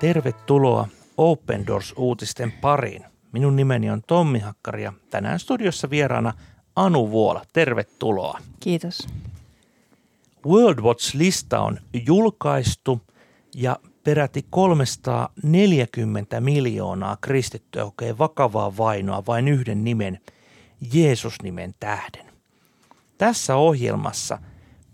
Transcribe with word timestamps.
Tervetuloa 0.00 0.88
Open 1.16 1.66
Doors-uutisten 1.66 2.52
pariin. 2.52 3.04
Minun 3.32 3.56
nimeni 3.56 3.90
on 3.90 4.02
Tommi 4.06 4.38
Hakkari 4.38 4.82
ja 4.82 4.92
tänään 5.10 5.38
studiossa 5.38 5.90
vieraana 5.90 6.32
Anu 6.76 7.10
Vuola. 7.10 7.44
Tervetuloa. 7.52 8.38
Kiitos. 8.60 9.08
World 10.46 10.78
Watch-lista 10.78 11.60
on 11.60 11.78
julkaistu 12.06 13.00
ja 13.54 13.76
peräti 14.04 14.46
340 14.50 16.40
miljoonaa 16.40 17.16
kristittyä 17.20 17.84
kokee 17.84 18.18
vakavaa 18.18 18.76
vainoa 18.76 19.22
vain 19.26 19.48
yhden 19.48 19.84
nimen, 19.84 20.20
Jeesus-nimen 20.92 21.74
tähden. 21.80 22.26
Tässä 23.18 23.56
ohjelmassa 23.56 24.38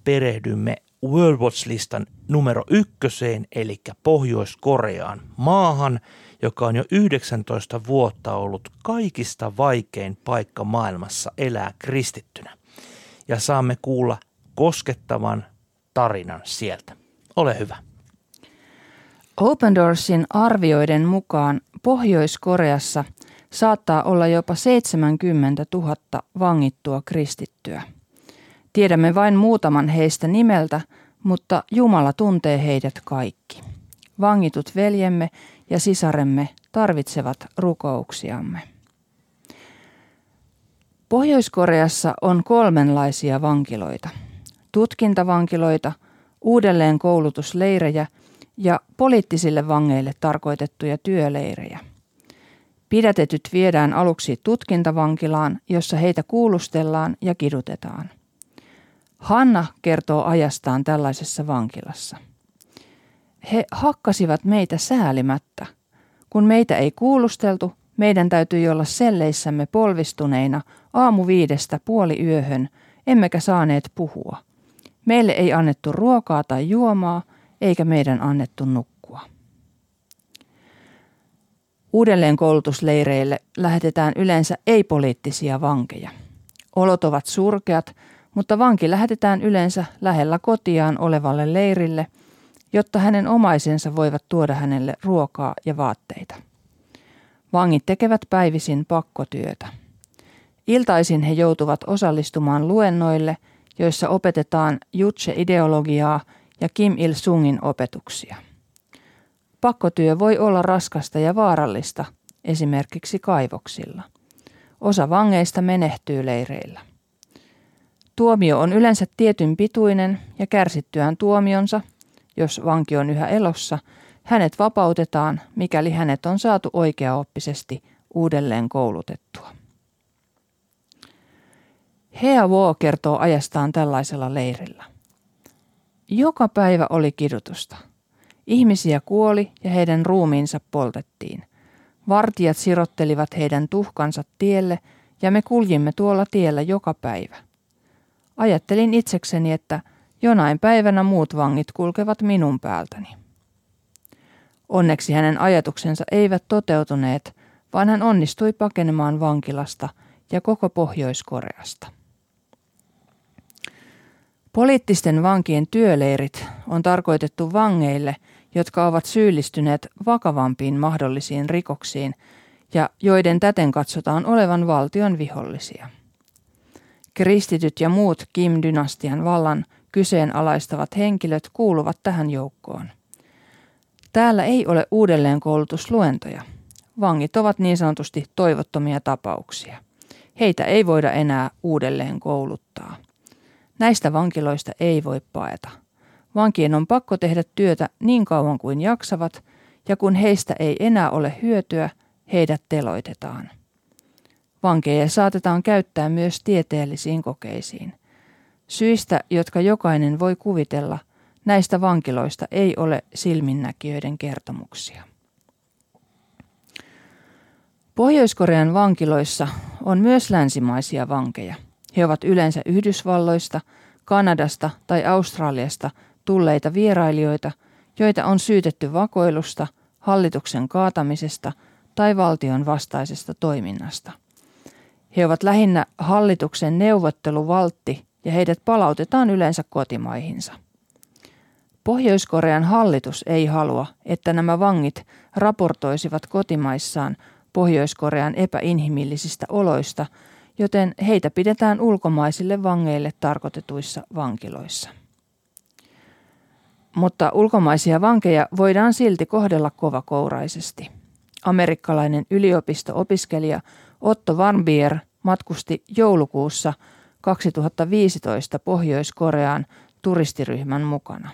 perehdymme 0.05 0.77
World 1.05 1.41
Watch-listan 1.41 2.07
numero 2.29 2.65
ykköseen, 2.71 3.47
eli 3.55 3.81
Pohjois-Koreaan, 4.03 5.21
maahan, 5.37 6.01
joka 6.43 6.67
on 6.67 6.77
jo 6.77 6.85
19 6.91 7.81
vuotta 7.87 8.35
ollut 8.35 8.69
kaikista 8.83 9.57
vaikein 9.57 10.17
paikka 10.25 10.65
maailmassa 10.65 11.33
elää 11.39 11.75
kristittynä. 11.79 12.57
Ja 13.29 13.41
saamme 13.41 13.77
kuulla 13.83 14.19
koskettavan 14.55 15.45
tarinan 15.95 16.41
sieltä. 16.45 16.97
Ole 17.37 17.59
hyvä. 17.59 17.77
Open 19.37 19.75
Doorsin 19.75 20.27
arvioiden 20.31 21.05
mukaan 21.05 21.61
Pohjois-Koreassa 21.83 23.05
saattaa 23.53 24.03
olla 24.03 24.27
jopa 24.27 24.55
70 24.55 25.67
000 25.75 25.97
vangittua 26.39 27.03
kristittyä. 27.05 27.83
Tiedämme 28.77 29.15
vain 29.15 29.37
muutaman 29.37 29.89
heistä 29.89 30.29
nimeltä, 30.29 30.81
mutta 31.23 31.65
Jumala 31.71 32.13
tuntee 32.13 32.63
heidät 32.63 33.01
kaikki. 33.05 33.63
Vangitut 34.21 34.73
veljemme 34.77 35.31
ja 35.71 35.81
sisaremme 35.81 36.49
tarvitsevat 36.73 37.37
rukouksiamme. 37.59 38.61
Pohjois-Koreassa 41.09 42.15
on 42.23 42.45
kolmenlaisia 42.45 43.43
vankiloita. 43.43 44.09
Tutkintavankiloita, 44.73 45.93
uudelleen 46.41 46.99
koulutusleirejä 46.99 48.07
ja 48.57 48.81
poliittisille 48.97 49.69
vangeille 49.69 50.13
tarkoitettuja 50.21 50.99
työleirejä. 50.99 51.79
Pidätetyt 52.89 53.49
viedään 53.53 53.93
aluksi 53.93 54.41
tutkintavankilaan, 54.43 55.61
jossa 55.69 55.97
heitä 55.97 56.23
kuulustellaan 56.23 57.17
ja 57.21 57.35
kidutetaan. 57.35 58.11
Hanna 59.19 59.67
kertoo 59.83 60.25
ajastaan 60.25 60.85
tällaisessa 60.85 61.47
vankilassa. 61.47 62.17
He 63.53 63.65
hakkasivat 63.73 64.45
meitä 64.45 64.79
säälimättä. 64.79 65.67
Kun 66.31 66.45
meitä 66.45 66.77
ei 66.77 66.91
kuulusteltu, 66.91 67.73
meidän 67.97 68.29
täytyi 68.29 68.69
olla 68.69 68.85
selleissämme 68.85 69.67
polvistuneina 69.67 70.61
aamu 70.93 71.27
viidestä 71.27 71.81
puoli 71.85 72.25
yöhön, 72.25 72.69
emmekä 73.07 73.41
saaneet 73.41 73.93
puhua. 73.95 74.37
Meille 75.07 75.33
ei 75.33 75.53
annettu 75.53 75.93
ruokaa 75.93 76.45
tai 76.45 76.69
juomaa, 76.69 77.23
eikä 77.61 77.85
meidän 77.85 78.23
annettu 78.23 78.65
nukkua. 78.65 79.21
Uudelleen 81.93 82.37
koulutusleireille 82.37 83.39
lähetetään 83.57 84.13
yleensä 84.17 84.55
ei-poliittisia 84.67 85.61
vankeja. 85.61 86.11
Olot 86.77 87.05
ovat 87.05 87.27
surkeat, 87.27 87.97
mutta 88.37 88.59
vanki 88.59 88.91
lähetetään 88.91 89.43
yleensä 89.43 89.85
lähellä 90.01 90.39
kotiaan 90.39 90.99
olevalle 90.99 91.53
leirille, 91.53 92.07
jotta 92.73 92.99
hänen 92.99 93.29
omaisensa 93.29 93.97
voivat 93.97 94.25
tuoda 94.29 94.55
hänelle 94.55 94.95
ruokaa 95.05 95.55
ja 95.65 95.77
vaatteita. 95.77 96.35
Vangit 97.53 97.83
tekevät 97.87 98.21
päivisin 98.31 98.85
pakkotyötä. 98.85 99.67
Iltaisin 100.67 101.23
he 101.23 101.33
joutuvat 101.33 101.81
osallistumaan 101.87 102.69
luennoille, 102.69 103.37
joissa 103.79 104.09
opetetaan 104.09 104.79
Jutse-ideologiaa 104.93 106.21
ja 106.61 106.69
Kim 106.75 106.97
Il-sungin 106.99 107.59
opetuksia. 107.63 108.37
Pakkotyö 109.61 110.19
voi 110.19 110.39
olla 110.39 110.63
raskasta 110.63 111.19
ja 111.19 111.35
vaarallista, 111.35 112.05
esimerkiksi 112.45 113.19
kaivoksilla. 113.19 114.03
Osa 114.81 115.11
vangeista 115.11 115.63
menehtyy 115.63 116.27
leireillä. 116.27 116.96
Tuomio 118.17 118.61
on 118.61 118.73
yleensä 118.73 119.07
tietyn 119.17 119.57
pituinen 119.57 120.21
ja 120.39 120.47
kärsittyään 120.47 121.17
tuomionsa, 121.17 121.81
jos 122.37 122.61
vanki 122.65 122.97
on 122.97 123.11
yhä 123.11 123.29
elossa, 123.29 123.79
hänet 124.23 124.59
vapautetaan, 124.59 125.41
mikäli 125.57 125.91
hänet 125.91 126.27
on 126.27 126.39
saatu 126.39 126.71
oikeaoppisesti 126.73 127.83
uudelleen 128.15 128.69
koulutettua. 128.69 129.49
Hea 132.23 132.49
Wo 132.49 132.75
kertoo 132.75 133.19
ajastaan 133.19 133.73
tällaisella 133.73 134.35
leirillä. 134.35 134.85
Joka 136.09 136.49
päivä 136.49 136.87
oli 136.91 137.13
kidutusta. 137.13 137.77
Ihmisiä 138.47 139.01
kuoli 139.01 139.53
ja 139.65 139.71
heidän 139.71 140.07
ruumiinsa 140.07 140.61
poltettiin. 140.71 141.43
Vartijat 142.09 142.57
sirottelivat 142.57 143.37
heidän 143.39 143.69
tuhkansa 143.69 144.25
tielle 144.39 144.79
ja 145.23 145.31
me 145.31 145.43
kuljimme 145.43 145.93
tuolla 145.97 146.25
tiellä 146.31 146.63
joka 146.63 146.95
päivä. 146.95 147.46
Ajattelin 148.37 148.95
itsekseni, 148.95 149.53
että 149.53 149.81
jonain 150.23 150.59
päivänä 150.59 151.03
muut 151.03 151.37
vangit 151.37 151.73
kulkevat 151.73 152.23
minun 152.23 152.61
päältäni. 152.61 153.09
Onneksi 154.69 155.13
hänen 155.13 155.41
ajatuksensa 155.41 156.05
eivät 156.13 156.45
toteutuneet, 156.49 157.37
vaan 157.73 157.89
hän 157.89 158.03
onnistui 158.03 158.53
pakenemaan 158.53 159.21
vankilasta 159.21 159.89
ja 160.33 160.41
koko 160.41 160.69
Pohjois-Koreasta. 160.69 161.89
Poliittisten 164.53 165.23
vankien 165.23 165.67
työleirit 165.71 166.45
on 166.69 166.83
tarkoitettu 166.83 167.53
vangeille, 167.53 168.17
jotka 168.55 168.87
ovat 168.87 169.07
syyllistyneet 169.07 169.89
vakavampiin 170.07 170.79
mahdollisiin 170.79 171.51
rikoksiin 171.51 172.15
ja 172.75 172.91
joiden 173.03 173.41
täten 173.41 173.73
katsotaan 173.73 174.27
olevan 174.27 174.67
valtion 174.67 175.19
vihollisia. 175.19 175.89
Kristityt 177.17 177.81
ja 177.81 177.89
muut 177.89 178.25
Kim-dynastian 178.33 179.25
vallan 179.25 179.65
kyseenalaistavat 179.93 180.97
henkilöt 180.97 181.51
kuuluvat 181.53 181.99
tähän 182.03 182.31
joukkoon. 182.31 182.91
Täällä 184.13 184.45
ei 184.45 184.67
ole 184.67 184.87
uudelleenkoulutusluentoja. 184.91 186.43
Vangit 187.01 187.37
ovat 187.37 187.59
niin 187.59 187.77
sanotusti 187.77 188.25
toivottomia 188.37 189.01
tapauksia. 189.01 189.79
Heitä 190.41 190.65
ei 190.65 190.87
voida 190.87 191.13
enää 191.13 191.51
uudelleen 191.63 192.21
kouluttaa. 192.21 192.97
Näistä 193.79 194.13
vankiloista 194.13 194.73
ei 194.81 195.05
voi 195.05 195.21
paeta. 195.33 195.69
Vankien 196.35 196.75
on 196.75 196.87
pakko 196.87 197.17
tehdä 197.17 197.43
työtä 197.55 197.89
niin 198.01 198.25
kauan 198.25 198.59
kuin 198.59 198.81
jaksavat, 198.81 199.45
ja 199.89 199.97
kun 199.97 200.15
heistä 200.15 200.55
ei 200.59 200.77
enää 200.81 201.11
ole 201.11 201.39
hyötyä, 201.43 201.91
heidät 202.33 202.63
teloitetaan. 202.69 203.51
Vankeja 204.67 205.09
saatetaan 205.09 205.63
käyttää 205.63 206.09
myös 206.09 206.43
tieteellisiin 206.43 207.23
kokeisiin. 207.23 207.93
Syistä, 208.67 209.21
jotka 209.31 209.61
jokainen 209.61 210.19
voi 210.19 210.37
kuvitella, 210.37 210.99
näistä 211.45 211.81
vankiloista 211.81 212.47
ei 212.51 212.75
ole 212.77 213.05
silminnäkijöiden 213.15 214.19
kertomuksia. 214.19 215.03
Pohjois-Korean 217.95 218.75
vankiloissa 218.75 219.49
on 219.85 219.99
myös 219.99 220.31
länsimaisia 220.31 221.09
vankeja. 221.09 221.55
He 221.97 222.05
ovat 222.05 222.25
yleensä 222.25 222.63
Yhdysvalloista, 222.65 223.61
Kanadasta 224.05 224.71
tai 224.87 225.05
Australiasta 225.05 225.91
tulleita 226.25 226.75
vierailijoita, 226.75 227.53
joita 227.99 228.25
on 228.25 228.39
syytetty 228.39 228.93
vakoilusta, 228.93 229.67
hallituksen 229.99 230.69
kaatamisesta 230.69 231.53
tai 231.95 232.17
valtion 232.17 232.67
vastaisesta 232.67 233.35
toiminnasta– 233.35 234.13
he 235.17 235.27
ovat 235.27 235.43
lähinnä 235.43 235.87
hallituksen 235.99 236.79
neuvotteluvaltti 236.79 238.07
ja 238.25 238.33
heidät 238.33 238.59
palautetaan 238.65 239.31
yleensä 239.31 239.65
kotimaihinsa. 239.71 240.53
Pohjois-Korean 241.85 242.65
hallitus 242.65 243.25
ei 243.27 243.47
halua, 243.47 243.87
että 244.05 244.33
nämä 244.33 244.59
vangit 244.59 245.07
raportoisivat 245.37 246.27
kotimaissaan 246.27 247.17
Pohjois-Korean 247.53 248.35
epäinhimillisistä 248.35 249.47
oloista, 249.49 250.07
joten 250.59 250.95
heitä 251.07 251.31
pidetään 251.31 251.81
ulkomaisille 251.81 252.63
vangeille 252.63 253.11
tarkoitetuissa 253.21 254.03
vankiloissa. 254.15 254.91
Mutta 256.97 257.31
ulkomaisia 257.35 258.01
vankeja 258.01 258.49
voidaan 258.57 258.95
silti 258.95 259.27
kohdella 259.27 259.71
kovakouraisesti. 259.71 260.91
Amerikkalainen 261.45 262.27
yliopisto-opiskelija 262.31 263.61
Otto 264.01 264.35
Warmbier 264.35 264.97
matkusti 265.23 265.85
joulukuussa 265.97 266.73
2015 267.21 268.59
Pohjois-Koreaan 268.59 269.67
turistiryhmän 270.03 270.83
mukana. 270.83 271.31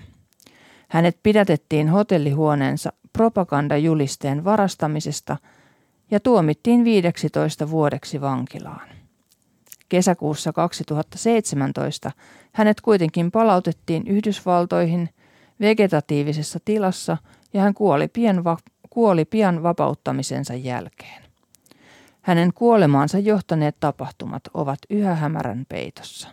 Hänet 0.88 1.18
pidätettiin 1.22 1.88
hotellihuoneensa 1.88 2.92
propagandajulisteen 3.12 4.44
varastamisesta 4.44 5.36
ja 6.10 6.20
tuomittiin 6.20 6.84
15 6.84 7.70
vuodeksi 7.70 8.20
vankilaan. 8.20 8.88
Kesäkuussa 9.88 10.52
2017 10.52 12.10
hänet 12.52 12.80
kuitenkin 12.80 13.30
palautettiin 13.30 14.06
Yhdysvaltoihin 14.06 15.08
vegetatiivisessa 15.60 16.58
tilassa 16.64 17.16
ja 17.52 17.62
hän 17.62 17.74
kuoli 17.74 18.08
pian, 18.08 18.44
va- 18.44 18.58
kuoli 18.90 19.24
pian 19.24 19.62
vapauttamisensa 19.62 20.54
jälkeen. 20.54 21.21
Hänen 22.22 22.52
kuolemaansa 22.54 23.18
johtaneet 23.18 23.76
tapahtumat 23.80 24.42
ovat 24.54 24.78
yhä 24.90 25.14
hämärän 25.14 25.66
peitossa. 25.68 26.28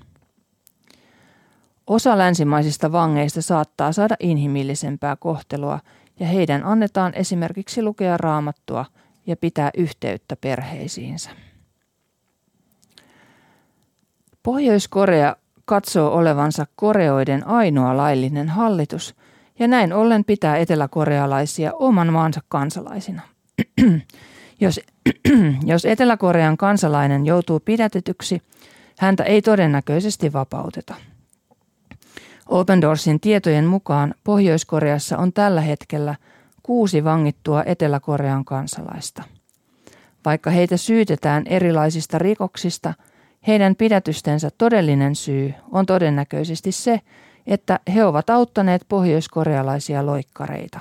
Osa 1.88 2.18
länsimaisista 2.18 2.92
vangeista 2.92 3.42
saattaa 3.42 3.92
saada 3.92 4.16
inhimillisempää 4.20 5.16
kohtelua 5.16 5.80
ja 6.20 6.28
heidän 6.28 6.64
annetaan 6.66 7.14
esimerkiksi 7.14 7.84
lukea 7.84 8.18
raamattua 8.18 8.86
ja 9.28 9.36
pitää 9.38 9.70
yhteyttä 9.78 10.36
perheisiinsä. 10.36 11.30
Pohjois-Korea 14.44 15.36
katsoo 15.66 16.14
olevansa 16.14 16.68
koreoiden 16.76 17.48
ainoa 17.48 17.98
laillinen 17.98 18.50
hallitus 18.50 19.16
ja 19.60 19.68
näin 19.68 19.94
ollen 19.94 20.26
pitää 20.26 20.58
eteläkorealaisia 20.58 21.74
oman 21.74 22.14
maansa 22.14 22.42
kansalaisina. 22.48 23.22
jos, 24.60 24.80
jos 25.72 25.86
Etelä-Korean 25.86 26.58
kansalainen 26.58 27.26
joutuu 27.26 27.60
pidätetyksi, 27.60 28.42
häntä 29.00 29.24
ei 29.24 29.42
todennäköisesti 29.42 30.34
vapauteta. 30.34 30.96
Open 32.48 32.82
Doorsin 32.82 33.20
tietojen 33.20 33.66
mukaan 33.66 34.14
Pohjois-Koreassa 34.24 35.18
on 35.18 35.34
tällä 35.34 35.62
hetkellä 35.62 36.16
kuusi 36.64 37.04
vangittua 37.04 37.64
Etelä-Korean 37.66 38.46
kansalaista. 38.46 39.24
Vaikka 40.26 40.50
heitä 40.50 40.78
syytetään 40.78 41.44
erilaisista 41.48 42.18
rikoksista– 42.18 42.94
heidän 43.48 43.76
pidätystensä 43.76 44.50
todellinen 44.58 45.16
syy 45.16 45.54
on 45.72 45.86
todennäköisesti 45.86 46.72
se, 46.72 47.02
että 47.48 47.80
he 47.94 48.06
ovat 48.06 48.30
auttaneet 48.30 48.86
pohjoiskorealaisia 48.90 50.06
loikkareita. 50.06 50.80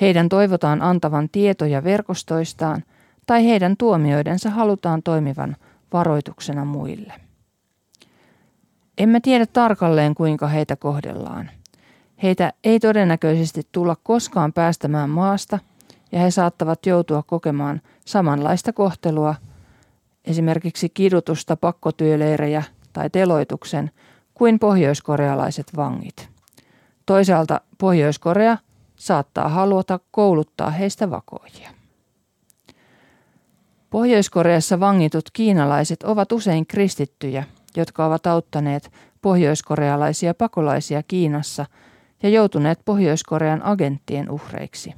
Heidän 0.00 0.28
toivotaan 0.28 0.82
antavan 0.82 1.28
tietoja 1.28 1.84
verkostoistaan 1.84 2.84
tai 3.26 3.44
heidän 3.44 3.76
tuomioidensa 3.76 4.50
halutaan 4.50 5.02
toimivan 5.02 5.56
varoituksena 5.92 6.64
muille. 6.64 7.12
Emme 8.98 9.20
tiedä 9.20 9.46
tarkalleen, 9.46 10.14
kuinka 10.14 10.46
heitä 10.46 10.76
kohdellaan. 10.76 11.50
Heitä 12.22 12.52
ei 12.64 12.80
todennäköisesti 12.80 13.62
tulla 13.72 13.96
koskaan 14.02 14.52
päästämään 14.52 15.10
maasta 15.10 15.58
ja 16.12 16.18
he 16.18 16.30
saattavat 16.30 16.86
joutua 16.86 17.22
kokemaan 17.22 17.80
samanlaista 18.04 18.72
kohtelua– 18.72 19.34
esimerkiksi 20.28 20.88
kidutusta, 20.88 21.56
pakkotyöleirejä 21.56 22.62
tai 22.92 23.10
teloituksen 23.10 23.90
kuin 24.34 24.58
pohjoiskorealaiset 24.58 25.66
vangit. 25.76 26.28
Toisaalta 27.06 27.60
Pohjois-Korea 27.78 28.58
saattaa 28.98 29.48
haluta 29.48 30.00
kouluttaa 30.10 30.70
heistä 30.70 31.10
vakoijia. 31.10 31.70
Pohjois-Koreassa 33.90 34.80
vangitut 34.80 35.30
kiinalaiset 35.32 36.02
ovat 36.02 36.32
usein 36.32 36.66
kristittyjä, 36.66 37.44
jotka 37.76 38.06
ovat 38.06 38.26
auttaneet 38.26 38.92
pohjoiskorealaisia 39.22 40.34
pakolaisia 40.34 41.02
Kiinassa 41.02 41.66
ja 42.22 42.28
joutuneet 42.28 42.80
Pohjois-Korean 42.84 43.62
agenttien 43.64 44.30
uhreiksi. 44.30 44.94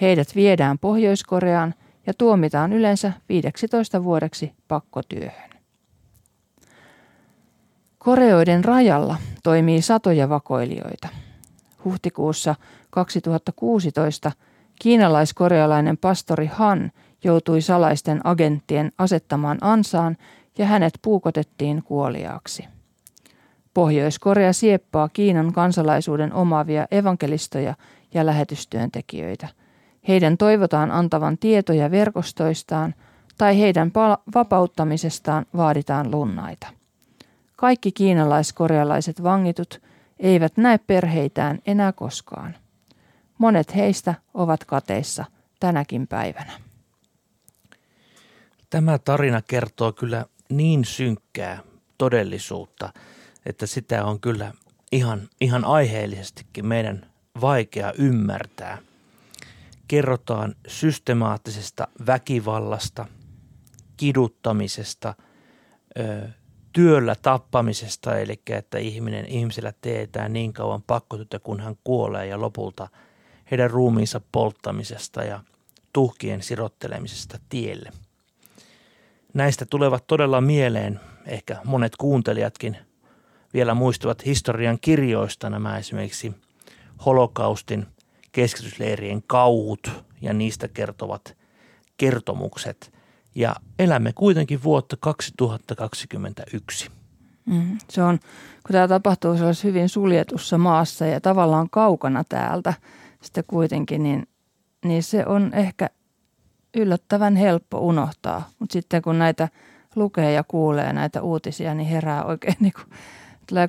Heidät 0.00 0.34
viedään 0.34 0.78
Pohjois-Koreaan– 0.78 1.74
ja 2.08 2.14
tuomitaan 2.18 2.72
yleensä 2.72 3.12
15 3.28 4.04
vuodeksi 4.04 4.52
pakkotyöhön. 4.68 5.50
Koreoiden 7.98 8.64
rajalla 8.64 9.16
toimii 9.42 9.82
satoja 9.82 10.28
vakoilijoita. 10.28 11.08
Huhtikuussa 11.84 12.54
2016 12.90 14.32
kiinalaiskorealainen 14.82 15.96
pastori 15.96 16.46
Han 16.46 16.90
joutui 17.24 17.60
salaisten 17.60 18.20
agenttien 18.24 18.92
asettamaan 18.98 19.58
ansaan 19.60 20.16
ja 20.58 20.66
hänet 20.66 20.92
puukotettiin 21.02 21.82
kuoliaaksi. 21.82 22.64
Pohjois-Korea 23.74 24.52
sieppaa 24.52 25.08
Kiinan 25.08 25.52
kansalaisuuden 25.52 26.32
omaavia 26.32 26.86
evankelistoja 26.90 27.74
ja 28.14 28.26
lähetystyöntekijöitä– 28.26 29.48
heidän 30.08 30.36
toivotaan 30.36 30.90
antavan 30.90 31.38
tietoja 31.38 31.90
verkostoistaan 31.90 32.94
tai 33.38 33.60
heidän 33.60 33.92
vapauttamisestaan 34.34 35.46
vaaditaan 35.56 36.10
lunnaita. 36.10 36.66
Kaikki 37.56 37.92
kiinalaiskorealaiset 37.92 39.22
vangitut 39.22 39.82
eivät 40.18 40.56
näe 40.56 40.78
perheitään 40.78 41.58
enää 41.66 41.92
koskaan. 41.92 42.54
Monet 43.38 43.74
heistä 43.74 44.14
ovat 44.34 44.64
kateissa 44.64 45.24
tänäkin 45.60 46.08
päivänä. 46.08 46.52
Tämä 48.70 48.98
tarina 48.98 49.42
kertoo 49.42 49.92
kyllä 49.92 50.26
niin 50.48 50.84
synkkää 50.84 51.58
todellisuutta, 51.98 52.92
että 53.46 53.66
sitä 53.66 54.04
on 54.04 54.20
kyllä 54.20 54.52
ihan, 54.92 55.28
ihan 55.40 55.64
aiheellisestikin 55.64 56.66
meidän 56.66 57.06
vaikea 57.40 57.92
ymmärtää– 57.98 58.78
kerrotaan 59.88 60.54
systemaattisesta 60.66 61.88
väkivallasta, 62.06 63.06
kiduttamisesta, 63.96 65.14
työllä 66.72 67.14
tappamisesta, 67.22 68.18
eli 68.18 68.40
että 68.46 68.78
ihminen, 68.78 69.26
ihmisellä 69.26 69.72
teetään 69.80 70.32
niin 70.32 70.52
kauan 70.52 70.82
pakkotyötä, 70.82 71.38
kun 71.38 71.60
hän 71.60 71.76
kuolee 71.84 72.26
ja 72.26 72.40
lopulta 72.40 72.88
heidän 73.50 73.70
ruumiinsa 73.70 74.20
polttamisesta 74.32 75.24
ja 75.24 75.40
tuhkien 75.92 76.42
sirottelemisesta 76.42 77.38
tielle. 77.48 77.90
Näistä 79.34 79.66
tulevat 79.66 80.06
todella 80.06 80.40
mieleen, 80.40 81.00
ehkä 81.26 81.56
monet 81.64 81.96
kuuntelijatkin 81.96 82.76
vielä 83.54 83.74
muistuvat 83.74 84.26
historian 84.26 84.78
kirjoista 84.80 85.50
nämä 85.50 85.78
esimerkiksi 85.78 86.32
holokaustin– 87.04 87.86
keskitysleirien 88.32 89.22
kauhut 89.26 90.04
ja 90.20 90.32
niistä 90.32 90.68
kertovat 90.68 91.36
kertomukset. 91.96 92.92
Ja 93.34 93.56
elämme 93.78 94.12
kuitenkin 94.12 94.62
vuotta 94.62 94.96
2021. 95.00 96.90
Mm, 97.44 97.78
se 97.88 98.02
on, 98.02 98.18
kun 98.66 98.72
tämä 98.72 98.88
tapahtuu 98.88 99.36
sellaisessa 99.36 99.68
hyvin 99.68 99.88
suljetussa 99.88 100.58
maassa 100.58 101.06
ja 101.06 101.20
tavallaan 101.20 101.70
kaukana 101.70 102.24
täältä 102.28 102.74
sitten 103.28 103.44
kuitenkin, 103.46 104.02
niin, 104.02 104.28
niin 104.84 105.02
se 105.02 105.26
on 105.26 105.50
ehkä 105.54 105.90
yllättävän 106.76 107.36
helppo 107.36 107.78
unohtaa. 107.78 108.48
Mutta 108.58 108.72
sitten 108.72 109.02
kun 109.02 109.18
näitä 109.18 109.48
lukee 109.96 110.32
ja 110.32 110.44
kuulee 110.44 110.92
näitä 110.92 111.22
uutisia, 111.22 111.74
niin 111.74 111.88
herää 111.88 112.24
oikein 112.24 112.56
niin 112.60 112.72
kuin, 112.72 112.86
tulee 113.48 113.68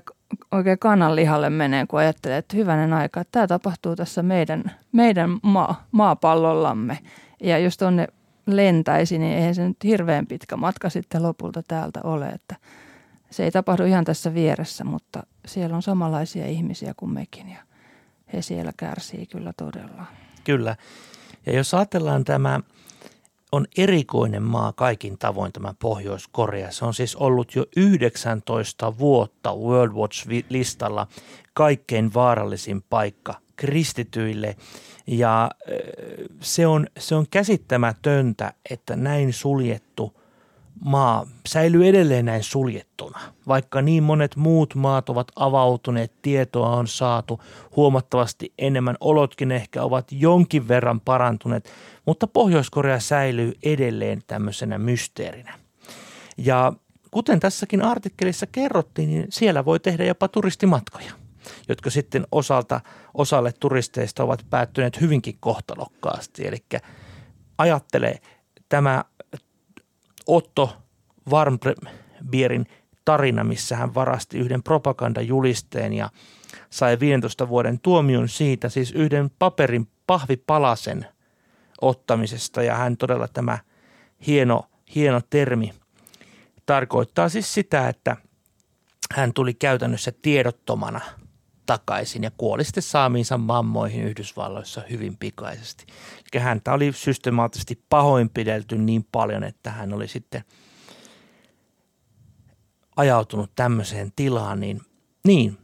oikein 0.51 0.79
kananlihalle 0.79 1.49
menee, 1.49 1.85
kun 1.87 1.99
ajattelee, 1.99 2.37
että 2.37 2.57
hyvänen 2.57 2.93
aika, 2.93 3.21
että 3.21 3.31
tämä 3.31 3.47
tapahtuu 3.47 3.95
tässä 3.95 4.23
meidän, 4.23 4.63
meidän 4.91 5.39
maa, 5.43 5.87
maapallollamme. 5.91 6.97
Ja 7.43 7.57
jos 7.57 7.77
tuonne 7.77 8.07
lentäisi, 8.45 9.17
niin 9.17 9.37
eihän 9.37 9.55
se 9.55 9.67
nyt 9.67 9.83
hirveän 9.83 10.27
pitkä 10.27 10.57
matka 10.57 10.89
sitten 10.89 11.23
lopulta 11.23 11.63
täältä 11.67 11.99
ole, 12.03 12.29
että 12.29 12.55
se 13.29 13.43
ei 13.43 13.51
tapahdu 13.51 13.83
ihan 13.83 14.05
tässä 14.05 14.33
vieressä, 14.33 14.83
mutta 14.83 15.23
siellä 15.47 15.75
on 15.75 15.81
samanlaisia 15.81 16.45
ihmisiä 16.45 16.93
kuin 16.97 17.11
mekin 17.11 17.49
ja 17.49 17.68
he 18.33 18.41
siellä 18.41 18.71
kärsii 18.77 19.25
kyllä 19.25 19.53
todella. 19.57 20.05
Kyllä. 20.43 20.75
Ja 21.45 21.53
jos 21.53 21.73
ajatellaan 21.73 22.23
tämä 22.23 22.59
on 23.51 23.67
erikoinen 23.77 24.43
maa 24.43 24.73
kaikin 24.73 25.17
tavoin 25.17 25.51
tämä 25.51 25.73
Pohjois-Korea. 25.79 26.71
Se 26.71 26.85
on 26.85 26.93
siis 26.93 27.15
ollut 27.15 27.55
jo 27.55 27.65
19 27.75 28.97
vuotta 28.97 29.55
World 29.55 29.93
Watch-listalla 29.93 31.07
kaikkein 31.53 32.13
vaarallisin 32.13 32.83
paikka 32.89 33.33
kristityille. 33.55 34.55
Ja 35.07 35.51
se 36.41 36.67
on, 36.67 36.87
se 36.99 37.15
on 37.15 37.25
käsittämätöntä, 37.31 38.53
että 38.69 38.95
näin 38.95 39.33
suljettu 39.33 40.18
maa 40.79 41.27
säilyy 41.47 41.87
edelleen 41.87 42.25
näin 42.25 42.43
suljettuna. 42.43 43.19
Vaikka 43.47 43.81
niin 43.81 44.03
monet 44.03 44.35
muut 44.35 44.75
maat 44.75 45.09
ovat 45.09 45.27
avautuneet, 45.35 46.13
tietoa 46.21 46.69
on 46.69 46.87
saatu 46.87 47.39
huomattavasti 47.75 48.53
enemmän, 48.57 48.95
olotkin 48.99 49.51
ehkä 49.51 49.83
ovat 49.83 50.07
jonkin 50.11 50.67
verran 50.67 51.01
parantuneet, 51.01 51.69
mutta 52.05 52.27
Pohjois-Korea 52.27 52.99
säilyy 52.99 53.53
edelleen 53.63 54.21
tämmöisenä 54.27 54.77
mysteerinä. 54.77 55.59
Ja 56.37 56.73
kuten 57.11 57.39
tässäkin 57.39 57.81
artikkelissa 57.81 58.47
kerrottiin, 58.47 59.09
niin 59.09 59.25
siellä 59.29 59.65
voi 59.65 59.79
tehdä 59.79 60.03
jopa 60.03 60.27
turistimatkoja. 60.27 61.11
jotka 61.69 61.89
sitten 61.89 62.27
osalta, 62.31 62.81
osalle 63.13 63.51
turisteista 63.59 64.23
ovat 64.23 64.45
päättyneet 64.49 65.01
hyvinkin 65.01 65.37
kohtalokkaasti. 65.39 66.47
Eli 66.47 66.57
ajattele 67.57 68.19
tämä 68.69 69.03
Otto 70.29 70.77
Warmbierin 71.29 72.65
tarina, 73.05 73.43
missä 73.43 73.75
hän 73.75 73.93
varasti 73.93 74.37
yhden 74.37 74.63
propagandajulisteen 74.63 75.93
ja 75.93 76.09
sai 76.69 76.99
15 76.99 77.49
vuoden 77.49 77.79
tuomion 77.79 78.29
siitä, 78.29 78.69
siis 78.69 78.91
yhden 78.91 79.29
paperin 79.39 79.87
pahvipalasen 80.07 81.05
ottamisesta. 81.81 82.63
Ja 82.63 82.75
hän 82.75 82.97
todella 82.97 83.27
tämä 83.27 83.57
hieno, 84.27 84.63
hieno 84.95 85.21
termi 85.29 85.73
tarkoittaa 86.65 87.29
siis 87.29 87.53
sitä, 87.53 87.89
että 87.89 88.17
hän 89.13 89.33
tuli 89.33 89.53
käytännössä 89.53 90.11
tiedottomana 90.21 91.01
takaisin 91.69 92.23
ja 92.23 92.31
kuoli 92.37 92.63
sitten 92.63 92.83
saamiinsa 92.83 93.37
mammoihin 93.37 94.03
Yhdysvalloissa 94.03 94.81
hyvin 94.89 95.17
pikaisesti. 95.17 95.85
Eli 96.33 96.41
häntä 96.41 96.73
oli 96.73 96.93
systemaattisesti 96.93 97.83
pahoinpidelty 97.89 98.77
niin 98.77 99.05
paljon, 99.11 99.43
että 99.43 99.71
hän 99.71 99.93
oli 99.93 100.07
sitten 100.07 100.43
ajautunut 102.95 103.51
tämmöiseen 103.55 104.11
tilaan, 104.15 104.59
niin, 104.59 104.81
niin. 105.27 105.57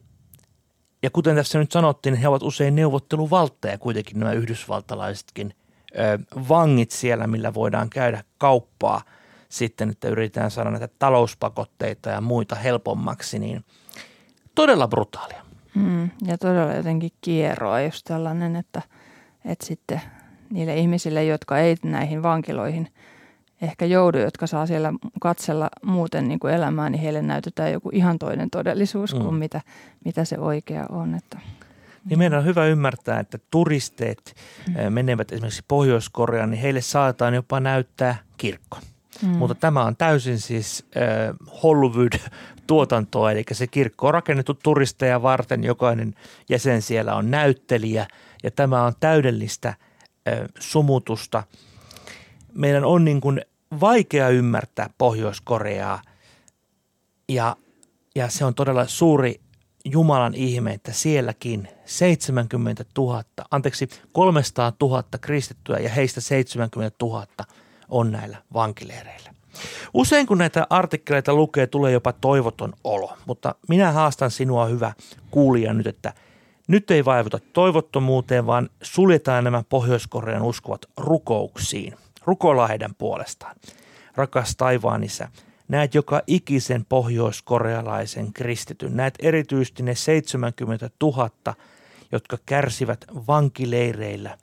Ja 1.03 1.09
kuten 1.09 1.35
tässä 1.35 1.59
nyt 1.59 1.71
sanottiin, 1.71 2.13
niin 2.13 2.21
he 2.21 2.27
ovat 2.27 2.43
usein 2.43 2.75
neuvotteluvaltteja 2.75 3.77
kuitenkin 3.77 4.19
nämä 4.19 4.33
yhdysvaltalaisetkin 4.33 5.53
ö, 5.99 6.39
vangit 6.49 6.91
siellä, 6.91 7.27
millä 7.27 7.53
voidaan 7.53 7.89
käydä 7.89 8.23
kauppaa– 8.37 9.01
sitten, 9.49 9.89
että 9.89 10.07
yritetään 10.07 10.51
saada 10.51 10.71
näitä 10.71 10.89
talouspakotteita 10.99 12.09
ja 12.09 12.21
muita 12.21 12.55
helpommaksi, 12.55 13.39
niin 13.39 13.65
todella 14.55 14.87
brutaalia. 14.87 15.44
Mm, 15.75 16.09
ja 16.27 16.37
todella 16.37 16.73
jotenkin 16.73 17.11
kierroa 17.21 17.81
just 17.81 18.05
tällainen, 18.05 18.55
että, 18.55 18.81
että 19.45 19.65
sitten 19.65 20.01
niille 20.49 20.75
ihmisille, 20.77 21.23
jotka 21.23 21.57
ei 21.57 21.75
näihin 21.83 22.23
vankiloihin 22.23 22.87
ehkä 23.61 23.85
joudu, 23.85 24.17
jotka 24.17 24.47
saa 24.47 24.65
siellä 24.65 24.93
katsella 25.21 25.69
muuten 25.85 26.27
niin 26.27 26.39
kuin 26.39 26.53
elämää, 26.53 26.89
niin 26.89 27.01
heille 27.01 27.21
näytetään 27.21 27.71
joku 27.71 27.89
ihan 27.93 28.19
toinen 28.19 28.49
todellisuus 28.49 29.15
mm. 29.15 29.21
kuin 29.21 29.35
mitä, 29.35 29.61
mitä 30.05 30.25
se 30.25 30.39
oikea 30.39 30.85
on. 30.89 31.15
Että. 31.15 31.39
Niin 32.09 32.19
meidän 32.19 32.39
on 32.39 32.45
hyvä 32.45 32.65
ymmärtää, 32.65 33.19
että 33.19 33.37
turisteet 33.51 34.35
mm. 34.67 34.93
menevät 34.93 35.31
esimerkiksi 35.31 35.63
Pohjois-Koreaan, 35.67 36.51
niin 36.51 36.61
heille 36.61 36.81
saataan 36.81 37.33
jopa 37.33 37.59
näyttää 37.59 38.15
kirkko. 38.37 38.77
Mm. 39.21 39.29
Mutta 39.29 39.55
tämä 39.55 39.83
on 39.83 39.95
täysin 39.95 40.39
siis 40.39 40.85
äh, 40.97 41.35
Hollywood-tuotantoa, 41.63 43.31
eli 43.31 43.43
se 43.51 43.67
kirkko 43.67 44.07
on 44.07 44.13
rakennettu 44.13 44.53
turisteja 44.53 45.21
varten, 45.21 45.63
jokainen 45.63 46.15
jäsen 46.49 46.81
siellä 46.81 47.15
on 47.15 47.31
näyttelijä 47.31 48.07
ja 48.43 48.51
tämä 48.51 48.83
on 48.83 48.93
täydellistä 48.99 49.69
äh, 49.69 49.75
sumutusta. 50.59 51.43
Meidän 52.53 52.85
on 52.85 53.05
niin 53.05 53.21
kuin 53.21 53.41
vaikea 53.79 54.29
ymmärtää 54.29 54.89
Pohjois-Koreaa 54.97 56.01
ja, 57.29 57.55
ja 58.15 58.29
se 58.29 58.45
on 58.45 58.55
todella 58.55 58.87
suuri 58.87 59.41
Jumalan 59.85 60.33
ihme, 60.35 60.73
että 60.73 60.93
sielläkin 60.93 61.67
70 61.85 62.85
000, 62.97 63.23
anteeksi 63.51 63.89
300 64.11 64.73
000 64.81 65.03
kristittyä 65.21 65.79
ja 65.79 65.89
heistä 65.89 66.21
70 66.21 66.95
000– 67.01 67.27
on 67.89 68.11
näillä 68.11 68.37
vankileireillä. 68.53 69.35
Usein 69.93 70.27
kun 70.27 70.37
näitä 70.37 70.67
artikkeleita 70.69 71.33
lukee, 71.33 71.67
tulee 71.67 71.91
jopa 71.91 72.13
toivoton 72.13 72.73
olo, 72.83 73.13
mutta 73.25 73.55
minä 73.67 73.91
haastan 73.91 74.31
sinua 74.31 74.65
hyvä 74.65 74.93
kuulija 75.31 75.73
nyt, 75.73 75.87
että 75.87 76.13
nyt 76.67 76.91
ei 76.91 77.05
vaivuta 77.05 77.39
toivottomuuteen, 77.53 78.45
vaan 78.45 78.69
suljetaan 78.81 79.43
nämä 79.43 79.63
Pohjois-Korean 79.69 80.41
uskovat 80.41 80.85
rukouksiin. 80.97 81.93
Rukoillaan 82.23 82.69
heidän 82.69 82.95
puolestaan. 82.97 83.55
Rakas 84.15 84.55
taivaan 84.55 85.03
isä, 85.03 85.29
näet 85.67 85.95
joka 85.95 86.21
ikisen 86.27 86.85
pohjoiskorealaisen 86.85 88.33
kristityn. 88.33 88.97
Näet 88.97 89.13
erityisesti 89.19 89.83
ne 89.83 89.95
70 89.95 90.89
000, 91.01 91.29
jotka 92.11 92.37
kärsivät 92.45 93.05
vankileireillä. 93.27 94.37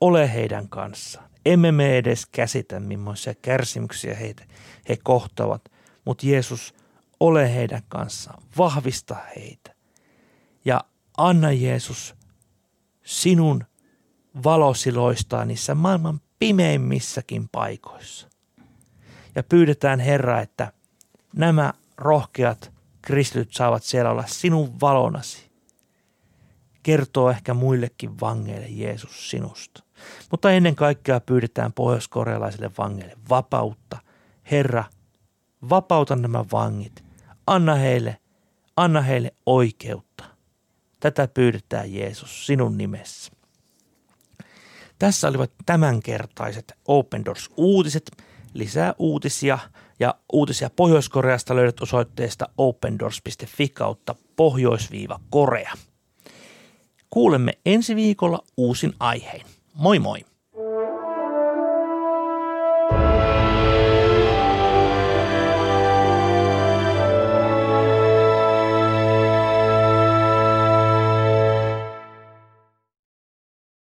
Ole 0.00 0.34
heidän 0.34 0.68
kanssaan. 0.68 1.31
Emme 1.46 1.72
me 1.72 1.96
edes 1.96 2.26
käsitä, 2.26 2.80
millaisia 2.80 3.34
kärsimyksiä 3.34 4.14
heitä, 4.14 4.44
he 4.88 4.96
kohtavat, 5.02 5.72
mutta 6.04 6.26
Jeesus, 6.26 6.74
ole 7.20 7.54
heidän 7.54 7.82
kanssaan, 7.88 8.42
vahvista 8.58 9.16
heitä. 9.36 9.74
Ja 10.64 10.80
anna 11.16 11.52
Jeesus 11.52 12.14
sinun 13.04 13.64
valosi 14.44 14.92
loistaa 14.92 15.44
niissä 15.44 15.74
maailman 15.74 16.20
pimeimmissäkin 16.38 17.48
paikoissa. 17.52 18.28
Ja 19.34 19.42
pyydetään 19.42 20.00
Herra, 20.00 20.40
että 20.40 20.72
nämä 21.36 21.72
rohkeat 21.96 22.72
kristityt 23.02 23.52
saavat 23.52 23.82
siellä 23.82 24.10
olla 24.10 24.24
sinun 24.26 24.80
valonasi. 24.80 25.50
Kertoo 26.82 27.30
ehkä 27.30 27.54
muillekin 27.54 28.20
vangeille 28.20 28.68
Jeesus 28.68 29.30
sinusta. 29.30 29.82
Mutta 30.30 30.50
ennen 30.50 30.74
kaikkea 30.74 31.20
pyydetään 31.20 31.72
pohjoiskorealaisille 31.72 32.70
vangeille 32.78 33.16
vapautta. 33.28 33.98
Herra, 34.50 34.84
vapauta 35.70 36.16
nämä 36.16 36.44
vangit. 36.52 37.04
Anna 37.46 37.74
heille, 37.74 38.16
anna 38.76 39.00
heille 39.00 39.34
oikeutta. 39.46 40.24
Tätä 41.00 41.28
pyydetään 41.28 41.94
Jeesus 41.94 42.46
sinun 42.46 42.78
nimessä. 42.78 43.32
Tässä 44.98 45.28
olivat 45.28 45.50
tämänkertaiset 45.66 46.72
Open 46.88 47.24
Doors-uutiset. 47.24 48.10
Lisää 48.54 48.94
uutisia 48.98 49.58
ja 50.00 50.14
uutisia 50.32 50.70
Pohjois-Koreasta 50.70 51.56
löydät 51.56 51.80
osoitteesta 51.80 52.48
opendoors.fi 52.58 53.68
kautta 53.68 54.14
pohjois-korea. 54.36 55.72
Kuulemme 57.10 57.52
ensi 57.66 57.96
viikolla 57.96 58.44
uusin 58.56 58.94
aihein. 59.00 59.46
Moi 59.74 59.98
moi! 59.98 60.31